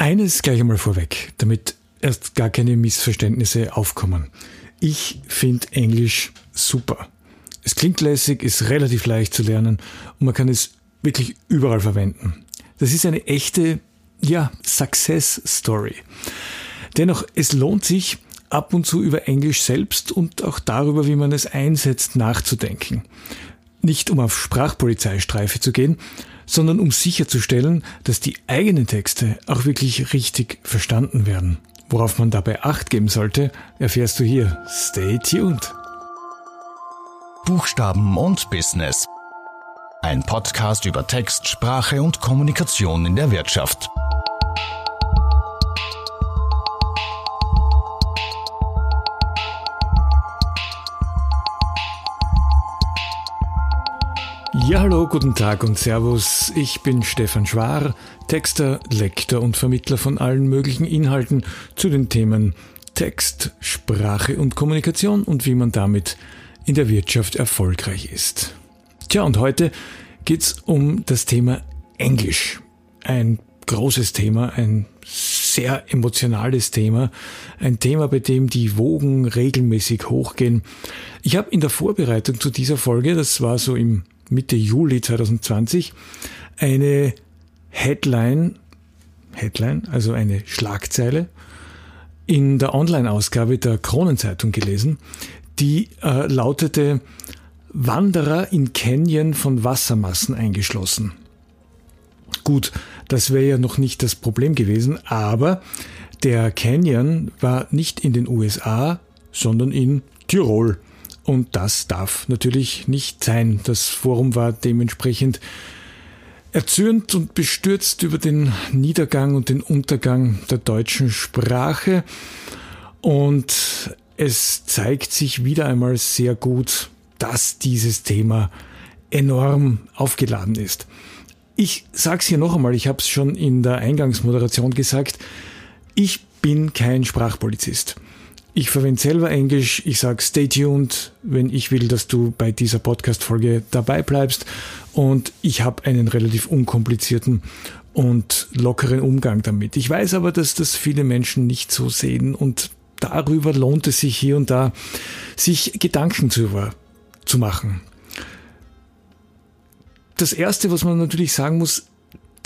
[0.00, 4.30] Eines gleich einmal vorweg, damit erst gar keine Missverständnisse aufkommen.
[4.80, 7.10] Ich finde Englisch super.
[7.64, 9.76] Es klingt lässig, ist relativ leicht zu lernen
[10.18, 10.70] und man kann es
[11.02, 12.46] wirklich überall verwenden.
[12.78, 13.78] Das ist eine echte,
[14.22, 15.96] ja, Success Story.
[16.96, 18.16] Dennoch, es lohnt sich,
[18.48, 23.02] ab und zu über Englisch selbst und auch darüber, wie man es einsetzt, nachzudenken.
[23.82, 25.98] Nicht um auf Sprachpolizeistreife zu gehen,
[26.50, 31.58] sondern um sicherzustellen, dass die eigenen Texte auch wirklich richtig verstanden werden.
[31.88, 34.64] Worauf man dabei Acht geben sollte, erfährst du hier.
[34.68, 35.72] Stay tuned.
[37.46, 39.06] Buchstaben und Business.
[40.02, 43.88] Ein Podcast über Text, Sprache und Kommunikation in der Wirtschaft.
[54.70, 56.52] Ja, hallo, guten Tag und Servus.
[56.54, 57.96] Ich bin Stefan Schwar,
[58.28, 62.54] Texter, Lektor und Vermittler von allen möglichen Inhalten zu den Themen
[62.94, 66.16] Text, Sprache und Kommunikation und wie man damit
[66.66, 68.54] in der Wirtschaft erfolgreich ist.
[69.08, 69.72] Tja, und heute
[70.24, 71.62] geht's um das Thema
[71.98, 72.60] Englisch.
[73.02, 74.86] Ein großes Thema, ein
[75.54, 77.10] sehr emotionales Thema,
[77.58, 80.62] ein Thema, bei dem die Wogen regelmäßig hochgehen.
[81.22, 85.92] Ich habe in der Vorbereitung zu dieser Folge, das war so im Mitte Juli 2020
[86.58, 87.14] eine
[87.70, 88.58] Headline,
[89.32, 91.28] Headline, also eine Schlagzeile
[92.26, 94.98] in der Online-Ausgabe der Kronenzeitung gelesen,
[95.58, 97.00] die äh, lautete
[97.72, 101.12] Wanderer in Canyon von Wassermassen eingeschlossen.
[102.44, 102.72] Gut,
[103.08, 105.62] das wäre ja noch nicht das Problem gewesen, aber
[106.22, 109.00] der Canyon war nicht in den USA,
[109.32, 110.78] sondern in Tirol.
[111.24, 113.60] Und das darf natürlich nicht sein.
[113.64, 115.40] Das Forum war dementsprechend
[116.52, 122.04] erzürnt und bestürzt über den Niedergang und den Untergang der deutschen Sprache.
[123.00, 128.50] Und es zeigt sich wieder einmal sehr gut, dass dieses Thema
[129.10, 130.86] enorm aufgeladen ist.
[131.60, 135.18] Ich sage es hier noch einmal, ich habe es schon in der Eingangsmoderation gesagt,
[135.94, 137.96] ich bin kein Sprachpolizist.
[138.54, 139.82] Ich verwende selber Englisch.
[139.84, 144.46] Ich sage stay tuned, wenn ich will, dass du bei dieser Podcast-Folge dabei bleibst.
[144.94, 147.42] Und ich habe einen relativ unkomplizierten
[147.92, 149.76] und lockeren Umgang damit.
[149.76, 152.70] Ich weiß aber, dass das viele Menschen nicht so sehen und
[153.00, 154.72] darüber lohnt es sich hier und da,
[155.36, 156.48] sich Gedanken zu,
[157.26, 157.82] zu machen.
[160.20, 161.86] Das erste, was man natürlich sagen muss,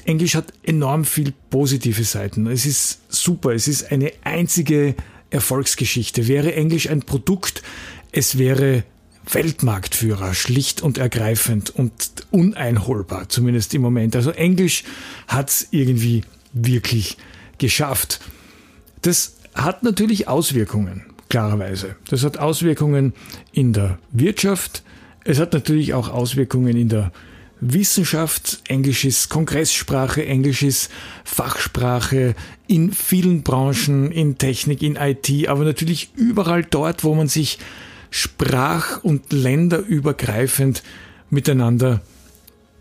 [0.05, 2.47] Englisch hat enorm viel positive Seiten.
[2.47, 3.51] Es ist super.
[3.51, 4.95] Es ist eine einzige
[5.31, 6.29] Erfolgsgeschichte.
[6.29, 7.65] Wäre Englisch ein Produkt,
[8.12, 8.85] es wäre
[9.29, 11.93] Weltmarktführer, schlicht und ergreifend und
[12.31, 14.15] uneinholbar, zumindest im Moment.
[14.15, 14.85] Also Englisch
[15.27, 17.17] hat's irgendwie wirklich
[17.59, 18.21] geschafft.
[19.03, 21.97] Das hat natürlich Auswirkungen, klarerweise.
[22.09, 23.15] Das hat Auswirkungen
[23.51, 24.85] in der Wirtschaft.
[25.25, 27.11] Es hat natürlich auch Auswirkungen in der
[27.61, 30.91] Wissenschaft, Englisch ist Kongresssprache, Englisch ist
[31.25, 32.35] Fachsprache
[32.67, 37.59] in vielen Branchen, in Technik, in IT, aber natürlich überall dort, wo man sich
[38.11, 40.83] sprach- und länderübergreifend
[41.31, 42.03] miteinander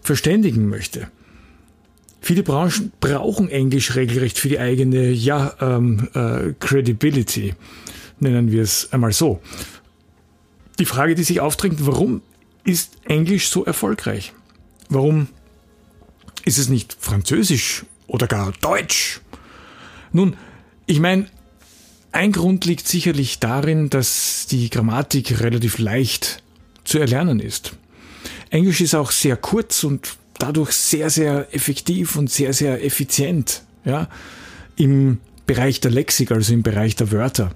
[0.01, 1.07] verständigen möchte.
[2.21, 7.53] Viele Branchen brauchen Englisch regelrecht für die eigene ja, ähm, äh, Credibility,
[8.19, 9.41] nennen wir es einmal so.
[10.79, 12.21] Die Frage, die sich aufdrängt, warum
[12.63, 14.33] ist Englisch so erfolgreich?
[14.93, 15.27] Warum
[16.45, 19.21] ist es nicht Französisch oder gar Deutsch?
[20.11, 20.35] Nun,
[20.85, 21.27] ich meine,
[22.11, 26.43] ein Grund liegt sicherlich darin, dass die Grammatik relativ leicht
[26.83, 27.73] zu erlernen ist.
[28.51, 33.63] Englisch ist auch sehr kurz und dadurch sehr, sehr effektiv und sehr, sehr effizient.
[33.85, 34.09] Ja?
[34.75, 37.55] Im Bereich der Lexik, also im Bereich der Wörter.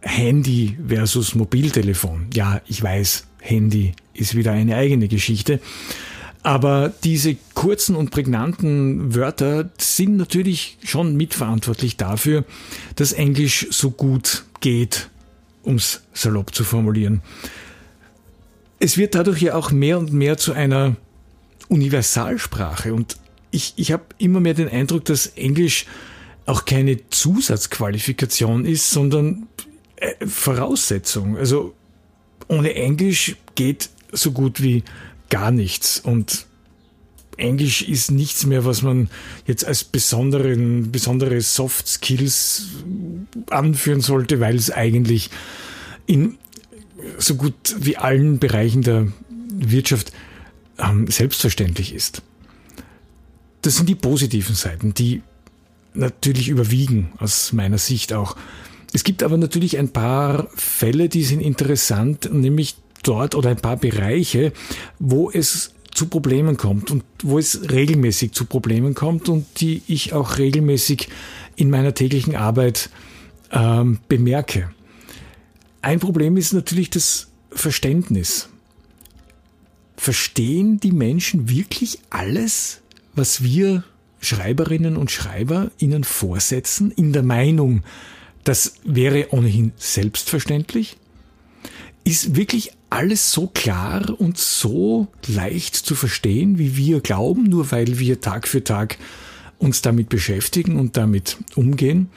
[0.00, 2.26] Handy versus Mobiltelefon.
[2.34, 5.60] Ja, ich weiß, Handy ist wieder eine eigene Geschichte.
[6.44, 12.44] Aber diese kurzen und prägnanten Wörter sind natürlich schon mitverantwortlich dafür,
[12.96, 15.08] dass Englisch so gut geht,
[15.62, 17.22] um es salopp zu formulieren.
[18.78, 20.96] Es wird dadurch ja auch mehr und mehr zu einer
[21.68, 23.16] Universalsprache und
[23.50, 25.86] ich, ich habe immer mehr den Eindruck, dass Englisch
[26.44, 29.46] auch keine Zusatzqualifikation ist, sondern
[29.96, 31.38] äh, Voraussetzung.
[31.38, 31.72] Also
[32.48, 34.82] ohne Englisch geht so gut wie
[35.30, 36.00] gar nichts.
[36.00, 36.46] Und
[37.36, 39.08] Englisch ist nichts mehr, was man
[39.46, 42.68] jetzt als besonderen, besondere Soft Skills
[43.50, 45.30] anführen sollte, weil es eigentlich
[46.06, 46.38] in
[47.18, 49.08] so gut wie allen Bereichen der
[49.50, 50.12] Wirtschaft
[50.78, 52.22] ähm, selbstverständlich ist.
[53.62, 55.22] Das sind die positiven Seiten, die
[55.94, 58.36] natürlich überwiegen, aus meiner Sicht auch.
[58.92, 62.76] Es gibt aber natürlich ein paar Fälle, die sind interessant, nämlich
[63.08, 64.52] dort oder ein paar Bereiche,
[64.98, 70.12] wo es zu Problemen kommt und wo es regelmäßig zu Problemen kommt und die ich
[70.12, 71.08] auch regelmäßig
[71.56, 72.90] in meiner täglichen Arbeit
[73.52, 74.70] ähm, bemerke.
[75.82, 78.48] Ein Problem ist natürlich das Verständnis.
[79.96, 82.80] Verstehen die Menschen wirklich alles,
[83.14, 83.84] was wir
[84.20, 87.84] Schreiberinnen und Schreiber ihnen vorsetzen, in der Meinung,
[88.42, 90.96] das wäre ohnehin selbstverständlich?
[92.04, 97.98] Ist wirklich alles so klar und so leicht zu verstehen, wie wir glauben, nur weil
[97.98, 98.98] wir Tag für Tag
[99.58, 102.10] uns damit beschäftigen und damit umgehen?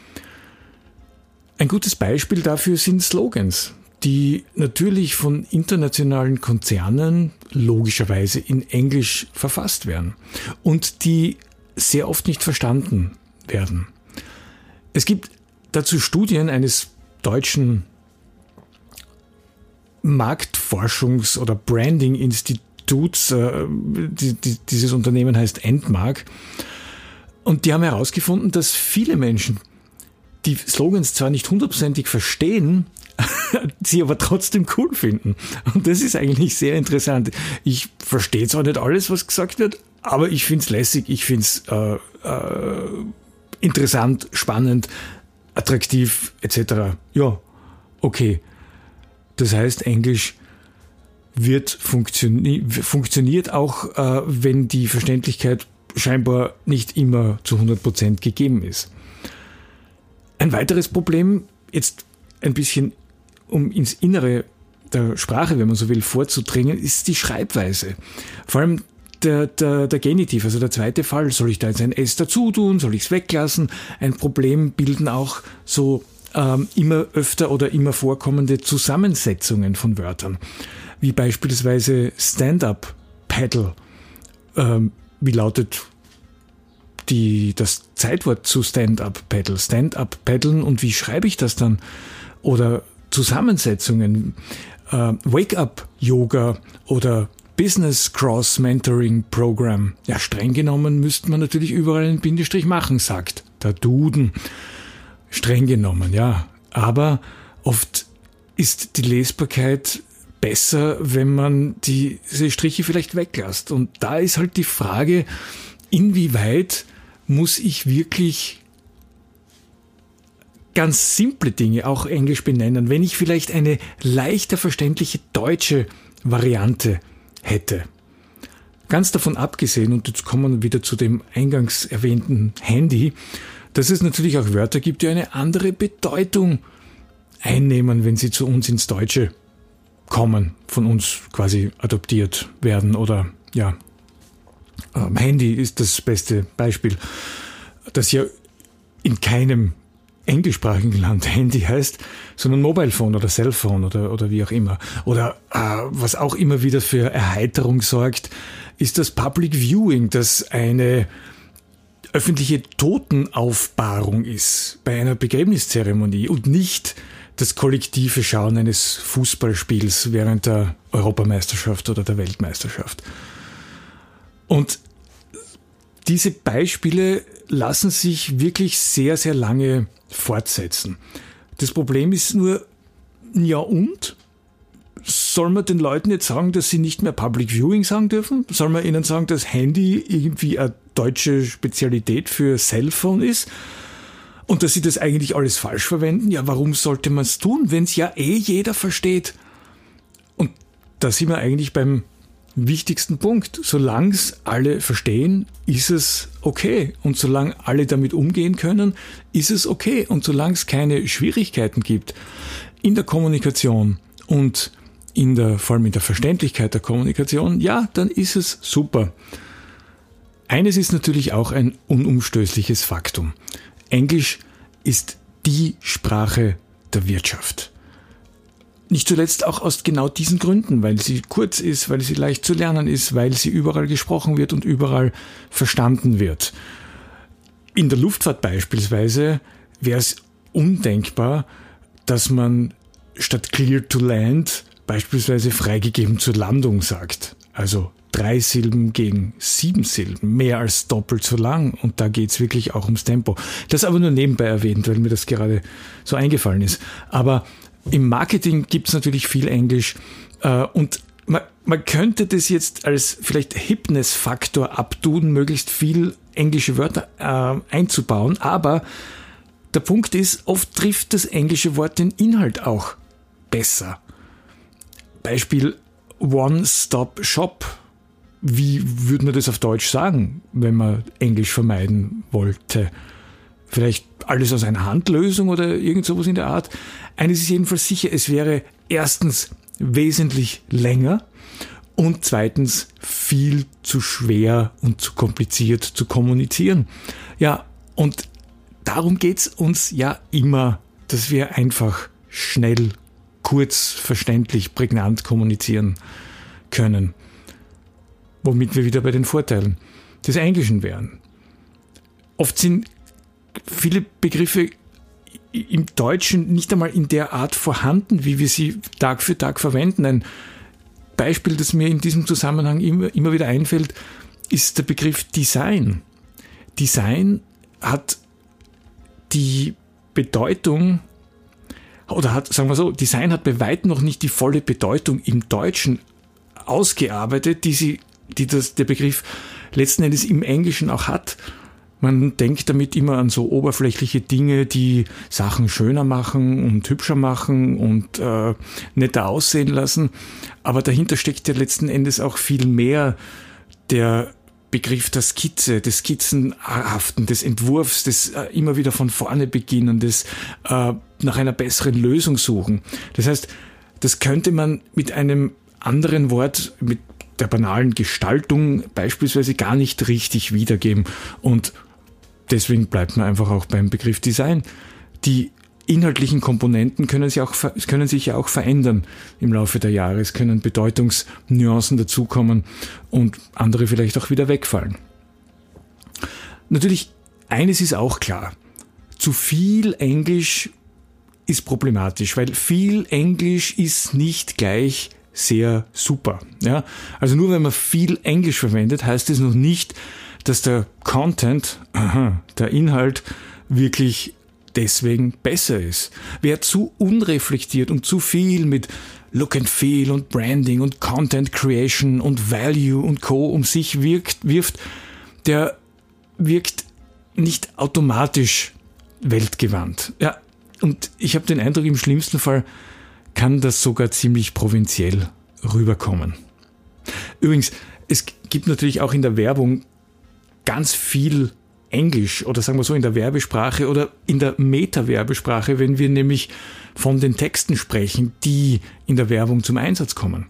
[1.58, 3.74] Ein gutes Beispiel dafür sind Slogans,
[4.04, 10.16] die natürlich von internationalen Konzernen logischerweise in Englisch verfasst werden
[10.64, 11.38] und die
[11.76, 13.18] sehr oft nicht verstanden
[13.48, 13.88] werden.
[14.94, 15.32] Es gibt
[15.72, 16.90] dazu Studien eines
[17.22, 17.84] deutschen
[20.08, 23.32] Marktforschungs- oder Branding-Instituts.
[23.32, 23.66] Äh,
[24.70, 26.26] dieses Unternehmen heißt Endmark.
[27.44, 29.60] Und die haben herausgefunden, dass viele Menschen
[30.46, 32.86] die Slogans zwar nicht hundertprozentig verstehen,
[33.84, 35.36] sie aber trotzdem cool finden.
[35.74, 37.32] Und das ist eigentlich sehr interessant.
[37.64, 41.42] Ich verstehe zwar nicht alles, was gesagt wird, aber ich finde es lässig, ich finde
[41.42, 41.96] es äh,
[42.28, 43.06] äh,
[43.60, 44.88] interessant, spannend,
[45.56, 46.98] attraktiv etc.
[47.14, 47.40] Ja,
[48.02, 48.40] okay.
[49.38, 50.36] Das heißt, Englisch
[51.36, 58.92] wird funktioni funktioniert auch, äh, wenn die Verständlichkeit scheinbar nicht immer zu 100% gegeben ist.
[60.40, 62.06] Ein weiteres Problem, jetzt
[62.42, 62.92] ein bisschen
[63.48, 64.46] um ins Innere
[64.94, 67.96] der Sprache, wenn man so will, vorzudringen, ist die Schreibweise.
[68.48, 68.84] Vor allem
[69.24, 72.52] der, der, der Genitiv, also der zweite Fall, soll ich da jetzt ein S dazu
[72.52, 73.70] tun, soll ich es weglassen?
[74.00, 80.38] Ein Problem bilden auch so ähm, immer öfter oder immer vorkommende Zusammensetzungen von Wörtern,
[81.00, 82.94] wie beispielsweise Stand-up,
[83.28, 83.74] Paddle.
[84.56, 85.86] Ähm, wie lautet
[87.10, 89.58] die, das Zeitwort zu Stand-up Paddle?
[89.58, 91.80] Stand-up Paddeln und wie schreibe ich das dann?
[92.42, 94.36] Oder Zusammensetzungen,
[94.92, 99.94] äh, Wake-up Yoga oder Business Cross Mentoring Program.
[100.06, 104.32] Ja, streng genommen müsste man natürlich überall einen Bindestrich machen, sagt der Duden
[105.30, 106.48] streng genommen, ja.
[106.72, 107.22] Aber
[107.64, 108.06] oft
[108.56, 110.02] ist die Lesbarkeit
[110.42, 113.72] besser, wenn man diese Striche vielleicht weglässt.
[113.72, 115.26] Und da ist halt die Frage,
[115.90, 116.86] inwieweit
[117.28, 118.62] muss ich wirklich
[120.74, 125.88] ganz simple Dinge auch Englisch benennen, wenn ich vielleicht eine leichter verständliche deutsche
[126.24, 127.00] Variante
[127.42, 127.84] hätte.
[128.88, 133.14] Ganz davon abgesehen, und jetzt kommen wir wieder zu dem eingangs erwähnten Handy,
[133.78, 136.58] dass es natürlich auch Wörter gibt, die eine andere Bedeutung
[137.42, 139.30] einnehmen, wenn sie zu uns ins Deutsche
[140.08, 143.78] kommen, von uns quasi adoptiert werden oder ja.
[144.96, 146.98] Ähm, Handy ist das beste Beispiel,
[147.94, 148.24] das ja
[149.04, 149.74] in keinem
[150.26, 152.00] englischsprachigen Land Handy heißt,
[152.36, 154.80] sondern Mobile Phone oder Cellphone oder, oder wie auch immer.
[155.06, 155.60] Oder äh,
[155.92, 158.32] was auch immer wieder für Erheiterung sorgt,
[158.80, 161.08] ist das Public Viewing, das eine
[162.14, 166.96] öffentliche Totenaufbahrung ist bei einer Begräbniszeremonie und nicht
[167.36, 173.04] das kollektive Schauen eines Fußballspiels während der Europameisterschaft oder der Weltmeisterschaft.
[174.48, 174.80] Und
[176.08, 180.98] diese Beispiele lassen sich wirklich sehr, sehr lange fortsetzen.
[181.58, 182.66] Das Problem ist nur,
[183.34, 184.16] ja und?
[185.10, 188.46] Soll man den Leuten jetzt sagen, dass sie nicht mehr Public Viewing sagen dürfen?
[188.52, 193.50] Soll man ihnen sagen, dass Handy irgendwie eine deutsche Spezialität für Cellphone ist?
[194.48, 196.30] Und dass sie das eigentlich alles falsch verwenden?
[196.30, 199.34] Ja, warum sollte man es tun, wenn es ja eh jeder versteht?
[200.36, 200.52] Und
[201.00, 202.04] da sind wir eigentlich beim
[202.56, 203.62] wichtigsten Punkt.
[203.64, 206.94] Solange es alle verstehen, ist es okay.
[207.04, 208.94] Und solange alle damit umgehen können,
[209.32, 210.06] ist es okay.
[210.06, 212.14] Und solange es keine Schwierigkeiten gibt
[212.82, 214.72] in der Kommunikation und
[215.18, 219.12] in der, vor allem in der Verständlichkeit der Kommunikation, ja, dann ist es super.
[220.48, 223.34] Eines ist natürlich auch ein unumstößliches Faktum.
[223.90, 224.38] Englisch
[224.84, 226.58] ist die Sprache
[226.94, 227.72] der Wirtschaft.
[228.90, 232.54] Nicht zuletzt auch aus genau diesen Gründen, weil sie kurz ist, weil sie leicht zu
[232.54, 235.12] lernen ist, weil sie überall gesprochen wird und überall
[235.50, 236.54] verstanden wird.
[237.74, 239.42] In der Luftfahrt beispielsweise
[239.82, 240.18] wäre es
[240.54, 241.48] undenkbar,
[242.06, 242.76] dass man
[243.18, 247.36] statt clear to land beispielsweise freigegeben zur Landung sagt.
[247.54, 251.78] Also drei Silben gegen sieben Silben, mehr als doppelt so lang.
[251.82, 253.36] Und da geht's wirklich auch ums Tempo.
[253.70, 255.62] Das aber nur nebenbei erwähnt, weil mir das gerade
[256.04, 256.82] so eingefallen ist.
[257.10, 257.46] Aber
[257.92, 259.96] im Marketing gibt's natürlich viel Englisch
[260.42, 267.08] äh, und man, man könnte das jetzt als vielleicht Hipness-Faktor abtun, möglichst viel englische Wörter
[267.20, 268.84] äh, einzubauen, aber
[269.74, 272.96] der Punkt ist, oft trifft das englische Wort den Inhalt auch
[273.52, 274.00] besser.
[275.28, 275.76] Beispiel
[276.20, 277.66] One-Stop-Shop.
[278.42, 282.92] Wie würde man das auf Deutsch sagen, wenn man Englisch vermeiden wollte?
[283.66, 286.70] Vielleicht alles aus einer Handlösung oder irgend sowas in der Art.
[287.18, 291.26] Eines ist jedenfalls sicher, es wäre erstens wesentlich länger
[291.96, 296.88] und zweitens viel zu schwer und zu kompliziert zu kommunizieren.
[297.38, 297.66] Ja,
[297.96, 298.30] und
[298.86, 300.80] darum geht's uns ja immer,
[301.10, 302.94] dass wir einfach schnell,
[303.48, 305.96] kurz, verständlich, prägnant kommunizieren
[306.70, 307.14] können.
[308.44, 309.78] Womit wir wieder bei den Vorteilen
[310.28, 311.22] des Englischen wären.
[312.36, 312.88] Oft sind
[313.66, 314.70] viele Begriffe
[315.54, 320.06] im Deutschen nicht einmal in der Art vorhanden, wie wir sie Tag für Tag verwenden.
[320.06, 320.26] Ein
[321.16, 323.94] Beispiel, das mir in diesem Zusammenhang immer, immer wieder einfällt,
[324.50, 326.02] ist der Begriff Design.
[326.78, 327.40] Design
[327.80, 328.18] hat
[329.32, 329.74] die
[330.14, 331.00] Bedeutung,
[332.10, 335.48] oder hat, sagen wir so, Design hat bei weitem noch nicht die volle Bedeutung im
[335.50, 336.00] Deutschen
[336.66, 338.00] ausgearbeitet, die sie,
[338.38, 339.24] die das, der Begriff
[339.74, 341.38] letzten Endes im Englischen auch hat.
[342.00, 347.78] Man denkt damit immer an so oberflächliche Dinge, die Sachen schöner machen und hübscher machen
[347.78, 348.54] und äh,
[348.94, 350.12] netter aussehen lassen.
[350.62, 353.18] Aber dahinter steckt ja letzten Endes auch viel mehr
[353.90, 354.32] der
[354.70, 360.26] Begriff der Skizze, des Skizzenhaften, des Entwurfs, des äh, immer wieder von vorne beginnen, des
[360.66, 362.82] äh, nach einer besseren Lösung suchen.
[363.14, 363.48] Das heißt,
[364.02, 367.00] das könnte man mit einem anderen Wort, mit
[367.40, 371.06] der banalen Gestaltung beispielsweise gar nicht richtig wiedergeben.
[371.42, 371.74] Und
[372.52, 374.64] deswegen bleibt man einfach auch beim Begriff Design.
[375.26, 375.52] Die
[375.88, 377.54] inhaltlichen Komponenten können sich, auch,
[377.88, 379.06] können sich ja auch verändern
[379.40, 380.20] im Laufe der Jahre.
[380.20, 382.64] Es können Bedeutungsnuancen dazukommen
[383.10, 384.98] und andere vielleicht auch wieder wegfallen.
[386.70, 387.12] Natürlich,
[387.50, 388.54] eines ist auch klar.
[389.18, 390.70] Zu viel Englisch
[391.46, 396.40] ist problematisch, weil viel Englisch ist nicht gleich sehr super.
[396.62, 396.84] Ja?
[397.20, 399.96] Also nur wenn man viel Englisch verwendet, heißt es noch nicht,
[400.44, 403.24] dass der Content, aha, der Inhalt
[403.70, 404.34] wirklich
[404.78, 406.12] deswegen besser ist.
[406.42, 408.88] Wer zu unreflektiert und zu viel mit
[409.32, 413.48] Look and Feel und Branding und Content Creation und Value und Co.
[413.48, 414.80] um sich wirkt, wirft,
[415.46, 415.78] der
[416.38, 416.86] wirkt
[417.36, 418.74] nicht automatisch
[419.22, 420.14] weltgewandt.
[420.20, 420.38] Ja,
[420.82, 422.64] und ich habe den Eindruck, im schlimmsten Fall
[423.34, 425.30] kann das sogar ziemlich provinziell
[425.74, 426.36] rüberkommen.
[427.40, 427.72] Übrigens,
[428.08, 429.84] es gibt natürlich auch in der Werbung
[430.66, 431.52] ganz viel
[431.90, 436.50] Englisch oder sagen wir so in der Werbesprache oder in der Meta-Werbesprache, wenn wir nämlich
[436.96, 440.48] von den Texten sprechen, die in der Werbung zum Einsatz kommen.